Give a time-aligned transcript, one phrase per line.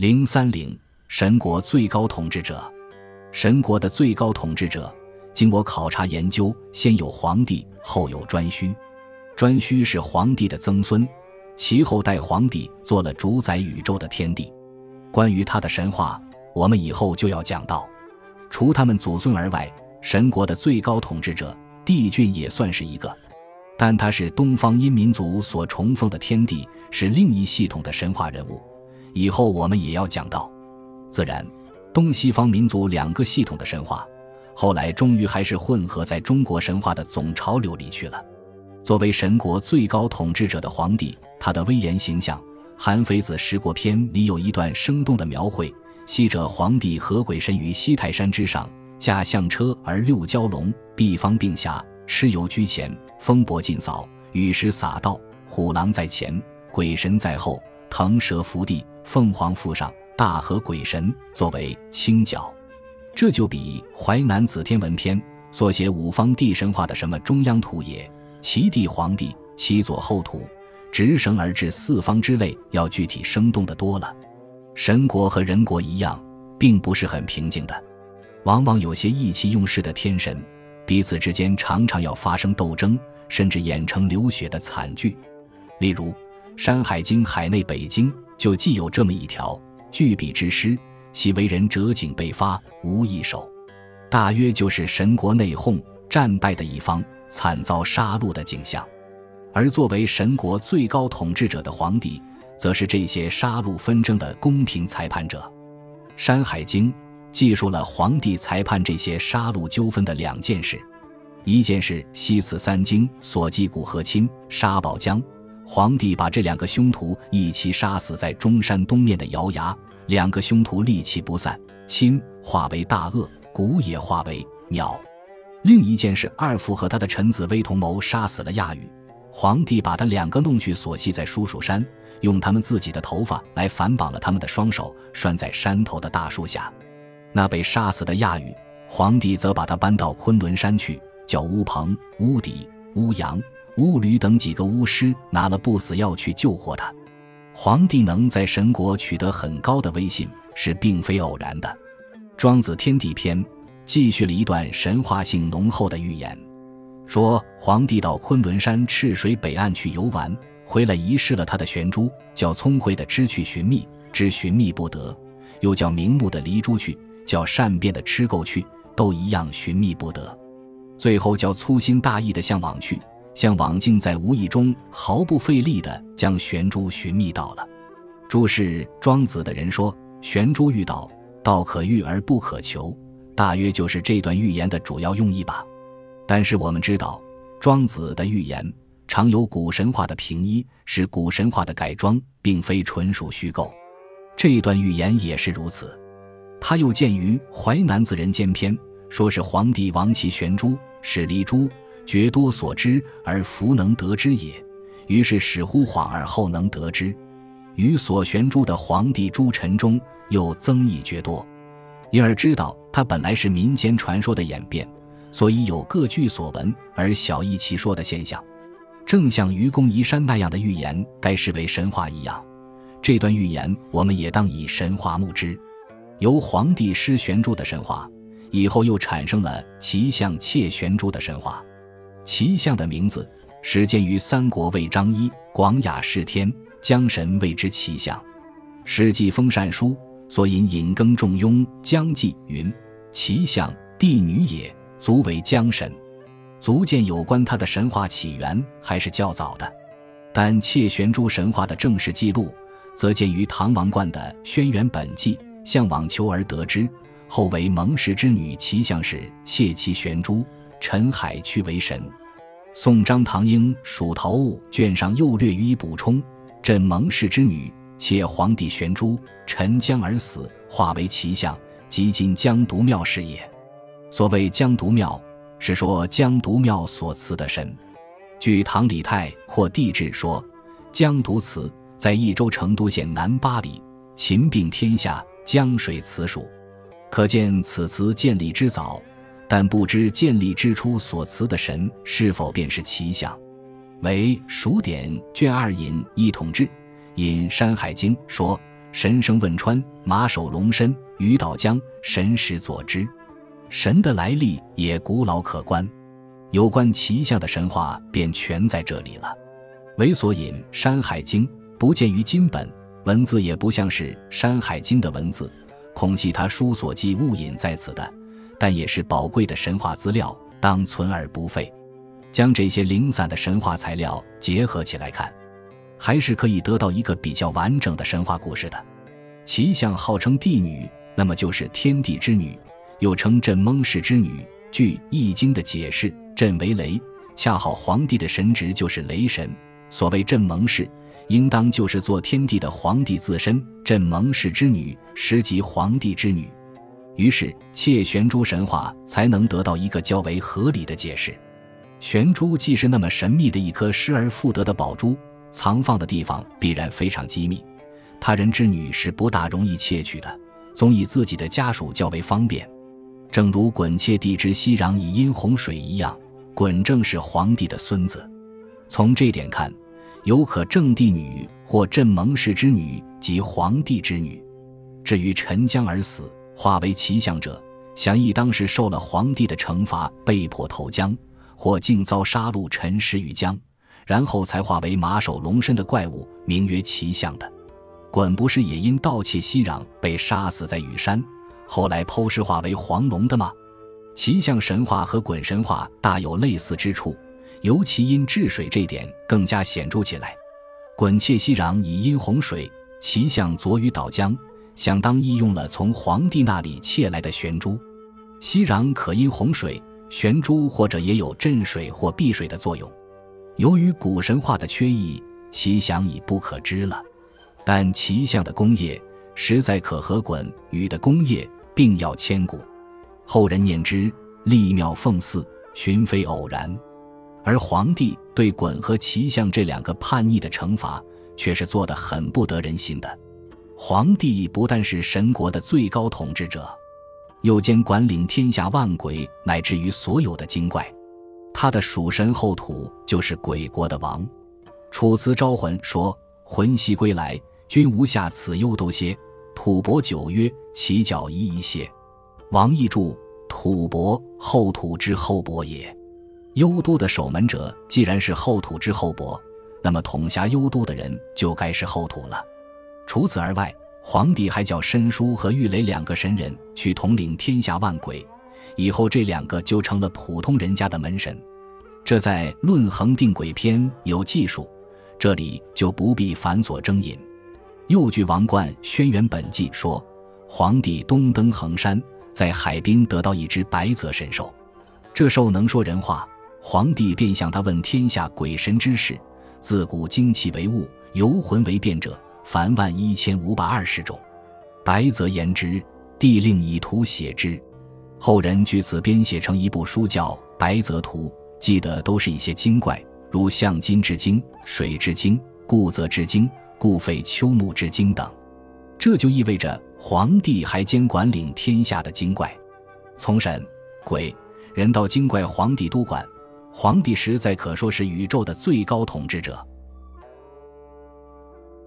[0.00, 0.74] 零三零
[1.08, 2.58] 神国最高统治者，
[3.32, 4.90] 神国的最高统治者，
[5.34, 8.74] 经我考察研究，先有皇帝，后有颛顼。
[9.36, 11.06] 颛顼是皇帝的曾孙，
[11.54, 14.50] 其后代皇帝做了主宰宇宙的天帝。
[15.12, 16.18] 关于他的神话，
[16.54, 17.86] 我们以后就要讲到。
[18.48, 19.70] 除他们祖孙而外，
[20.00, 21.54] 神国的最高统治者
[21.84, 23.14] 帝俊也算是一个，
[23.76, 28.58] 但他是东方殷民族所崇奉的天帝，是另一系统的神话人物。
[29.12, 30.50] 以后我们也要讲到。
[31.10, 31.46] 自然，
[31.92, 34.06] 东西方民族两个系统的神话，
[34.54, 38.24] 后来终于还是混合在中国神话的总潮流里去了。
[38.82, 42.38] 作为神国最高统治者的皇帝，他的威严形象。
[42.82, 45.70] 《韩非子·十国篇》里有一段生动的描绘：
[46.06, 48.66] 昔者皇帝和鬼神于西泰山之上，
[48.98, 56.42] 驾象车而六蛟龙，毕方并下，蚩尤居前，风伯尽扫，雨石洒道，虎狼在前，
[56.72, 62.52] 鬼神在后，腾蛇伏地，凤凰附上，大和鬼神作为清角。
[63.14, 65.18] 这就比《淮南子·天文篇》
[65.50, 70.46] 所写五方帝神话的什么中央土也，其地皇帝，其左后土。
[70.92, 74.12] 直绳而至四方之类，要具体生动的多了。
[74.74, 76.20] 神国和人国一样，
[76.58, 77.84] 并不是很平静的，
[78.42, 80.42] 往往有些意气用事的天神，
[80.84, 85.16] 彼此之间常常要发生斗争，甚至演成流血的惨剧。
[85.78, 86.06] 例如
[86.56, 88.10] 《山海经·海内北经》
[88.40, 89.60] 就既有这么一条：
[89.92, 90.76] 巨笔之师，
[91.12, 93.46] 其为人折颈被发，无一手。
[94.10, 98.82] 大约就是神国内讧，战败的一方惨遭杀戮的景象。
[99.52, 102.18] 而作为神国最高统治者的皇帝，
[102.58, 105.38] 则是这些杀戮纷争的公平裁判者。
[106.16, 106.90] 《山海经》
[107.30, 110.80] 记述了皇帝裁判这些杀戮纠纷的两件事：
[111.44, 115.22] 一件是西次三经所记古河亲杀宝江，
[115.72, 119.72] 皇帝把这两个凶徒一齐杀死在中山东面的瑶崖，
[120.08, 125.00] 两个凶徒戾气不散，亲化为大鳄，古也化为鸟；
[125.62, 128.90] 另一件是二父和他的臣子威同谋杀死了亚羽。
[129.30, 131.86] 皇帝把他两个弄去锁系在叔叔山，
[132.22, 136.72] 用他们自己的头发来反绑了他们的双手，拴在山头的大树下。
[137.32, 138.52] 那被杀死的亚羽，
[138.88, 143.40] 皇帝则把他搬到昆仑山去，叫乌鹏、乌底、乌阳、
[143.76, 146.92] 乌驴等几个巫师拿了不死药去救活他。
[147.52, 151.68] 皇帝能在神国取得很高的威信，是并非偶然的。
[152.36, 153.42] 《庄子·天地篇》
[153.84, 156.38] 继续了一段神话性浓厚的寓言。
[157.06, 165.12] 说皇帝到昆仑山赤水北岸去游玩，回来遗失了他的玄珠，叫聪慧的知去寻觅，知寻觅不得；
[165.60, 168.64] 又叫明目的离珠去，叫善变的吃够去，
[168.94, 170.38] 都一样寻觅不得。
[170.96, 173.00] 最后叫粗心大意的向往去，
[173.34, 177.66] 向往竟在无意中毫不费力地将玄珠寻觅到了。
[178.28, 181.10] 注释：庄子的人说，玄珠遇到，
[181.42, 182.96] 道可遇而不可求，
[183.34, 185.64] 大约就是这段寓言的主要用意吧。
[186.26, 187.20] 但是我们知道，
[187.58, 188.72] 庄子的寓言
[189.08, 193.72] 常有古神话的平依，是古神话的改装，并非纯属虚构。
[194.36, 195.98] 这段寓言也是如此。
[196.60, 198.76] 他又见于《淮南子·人间篇》，
[199.08, 201.68] 说是皇帝亡其玄珠，使离珠，
[202.10, 204.52] 绝多所知而弗能得之也。
[205.06, 207.14] 于是始乎恍而后能得之。
[207.76, 211.46] 于所玄珠的皇帝诸臣中，又增益绝多，
[212.10, 214.88] 因而知道他本来是民间传说的演变。
[215.30, 218.42] 所以有各据所闻而小异其说的现象，
[219.06, 222.44] 正像愚公移山那样的预言该视为神话一样，
[223.00, 225.56] 这段预言我们也当以神话目之。
[226.18, 228.10] 由皇帝失玄珠的神话，
[228.50, 231.64] 以后又产生了齐相窃玄珠的神话。
[232.30, 233.28] 齐相的名字
[233.60, 236.48] 始建于三国魏张仪《广雅释天》，
[236.80, 238.16] 江神谓之齐相。
[238.84, 239.88] 《史记·封禅书》
[240.32, 242.72] 所引引耕仲雍江记云
[243.10, 245.92] ：“齐相，帝女也。”足为江神，
[246.60, 249.68] 足见有关他的神话起源还是较早的。
[250.32, 252.54] 但窃玄珠神话的正式记录，
[252.94, 256.88] 则见于唐王冠的《轩辕本纪》，向往求而得之，
[257.28, 260.46] 后为蒙氏之女齐相氏窃其玄珠，
[260.80, 262.00] 陈海去为神。
[262.72, 266.22] 宋张唐英《蜀陶物》卷上又略予以补充：
[266.62, 271.58] 朕蒙氏之女且皇帝玄珠，沉江而死，化为奇象，
[271.88, 273.38] 即今江独庙是也。
[274.10, 275.20] 所谓江独庙，
[275.58, 277.76] 是说江独庙所祠的神。
[278.38, 280.42] 据唐李泰或地志说，
[280.92, 283.82] 江独祠在益州成都县南八里，
[284.14, 286.48] 秦并天下，江水祠属，
[287.10, 289.02] 可见此祠建立之早。
[289.52, 293.36] 但不知建立之初所辞的神是否便是齐相？
[294.02, 296.68] 为蜀典卷二引一统志
[297.16, 298.58] 引《山海经》说，
[298.92, 303.04] 神生汶川，马首龙身，鱼岛江，神识佐之。
[303.68, 305.86] 神的来历也古老可观，
[306.52, 309.34] 有关奇象的神话便全在这里了。
[309.98, 311.44] 为所引《山海经》
[311.76, 312.72] 不见于今本，
[313.04, 315.52] 文字也不像是《山海经》的文字，
[315.92, 318.14] 恐系他书所记误引在此的，
[318.60, 321.72] 但也是宝贵的神话资料，当存而不废。
[322.30, 325.32] 将这些零散的神话材料结合起来看，
[325.98, 328.84] 还是可以得到一个比较完整的神话故事的。
[329.46, 330.86] 奇象号称帝女，
[331.16, 332.56] 那么就是天地之女。
[332.98, 334.46] 又称镇蒙氏之女。
[334.70, 337.00] 据《易经》的解释，镇为雷，
[337.34, 339.50] 恰好皇帝的神职就是雷神。
[339.88, 340.86] 所谓镇蒙氏，
[341.28, 343.60] 应当就是做天地的皇帝自身。
[343.82, 346.48] 镇蒙氏之女，实即皇帝之女。
[347.16, 351.36] 于是，窃玄珠神话才能得到一个较为合理的解释。
[351.98, 355.16] 玄珠既是那么神秘的一颗失而复得的宝珠，
[355.50, 357.62] 藏放的地方必然非常机密，
[358.18, 360.40] 他人之女是不大容易窃取的，
[360.74, 362.66] 总以自己的家属较为方便。
[363.30, 366.18] 正如鲧窃帝之息壤以阴洪水一样，
[366.54, 368.28] 鲧正是皇帝的孙子。
[368.88, 369.72] 从这点看，
[370.24, 374.42] 有可正帝女或镇蒙氏之女及皇帝之女。
[375.04, 377.62] 至于沉江而死，化为奇象者，
[377.94, 381.16] 想亦当时受了皇帝的惩罚，被迫投江，
[381.56, 383.58] 或竟遭杀戮，沉尸于江，
[384.06, 387.50] 然后才化为马首龙身的怪物，名曰奇象的。
[388.12, 391.22] 鲧不是也因盗窃息壤被杀死在羽山？
[391.66, 393.52] 后来剖尸化为黄龙的吗？
[394.16, 397.16] 奇象神话和鲧神话大有类似之处，
[397.62, 400.34] 尤其因治水这点更加显著起来。
[400.98, 402.70] 鲧窃息壤以因洪水，
[403.00, 404.36] 奇象左于岛江，
[404.80, 407.78] 想当亦用了从皇帝那里窃来的玄珠。
[408.40, 409.78] 息壤可因洪水，
[410.08, 412.90] 玄珠或者也有镇水或避水的作用。
[413.58, 417.02] 由于古神话的缺异，其想已不可知了。
[417.62, 418.98] 但奇象的功业
[419.34, 421.46] 实在可和鲧禹的功业。
[421.72, 422.58] 并要千古，
[423.24, 424.12] 后人念之，
[424.44, 426.78] 立妙奉祀，寻非偶然。
[427.42, 431.02] 而皇帝对鲧和齐相这两个叛逆的惩罚，
[431.36, 433.18] 却是做得很不得人心的。
[433.82, 436.68] 皇帝不但是神国的最高统治者，
[437.40, 440.86] 又兼管领天下万鬼，乃至于所有的精怪。
[441.54, 444.24] 他的属神后土就是鬼国的王。
[444.90, 447.40] 楚辞招魂说：“魂兮归来，
[447.70, 449.16] 君无下此忧都歇。”
[449.56, 451.90] 吐蕃九曰：“其脚一一谢。”
[452.52, 453.16] 王逸注
[453.48, 455.96] ：“吐蕃后土之后伯也。
[456.52, 459.40] 幽都的守门者既然是后土之后伯，
[459.82, 462.44] 那么统辖幽都的人就该是后土了。
[463.10, 468.24] 除此而外，皇帝还叫申叔和玉垒两个神人去统领天下万鬼，
[468.76, 471.36] 以后这两个就成了普通人家的门神。
[472.04, 474.70] 这在《论衡定鬼篇》有记述，
[475.18, 477.18] 这里就不必繁琐争引。
[477.88, 480.00] 又据《王冠轩辕本纪》说，
[480.48, 482.00] 皇帝东登衡山，
[482.32, 484.54] 在海滨得到一只白泽神兽，
[485.12, 486.28] 这兽能说人话。
[486.62, 489.18] 皇帝便向他问天下鬼神之事。
[489.60, 494.18] 自古精气为物，游魂为变者，凡万一千五百二十种。
[494.84, 495.82] 白泽言之，
[496.18, 497.60] 帝令以图写之。
[498.18, 501.28] 后人据此编写成一部书，叫《白泽图》，
[501.58, 506.50] 记得都是一些精怪，如象金之精、水之精、固泽之精。
[506.78, 508.26] 固废秋木之精等，
[508.98, 512.56] 这就意味着皇帝还兼管领天下的精怪，
[513.18, 513.62] 从神、
[514.02, 514.34] 鬼、
[514.72, 516.26] 人到精怪，皇帝都管。
[516.72, 519.62] 皇帝实在可说是宇宙的最高统治者。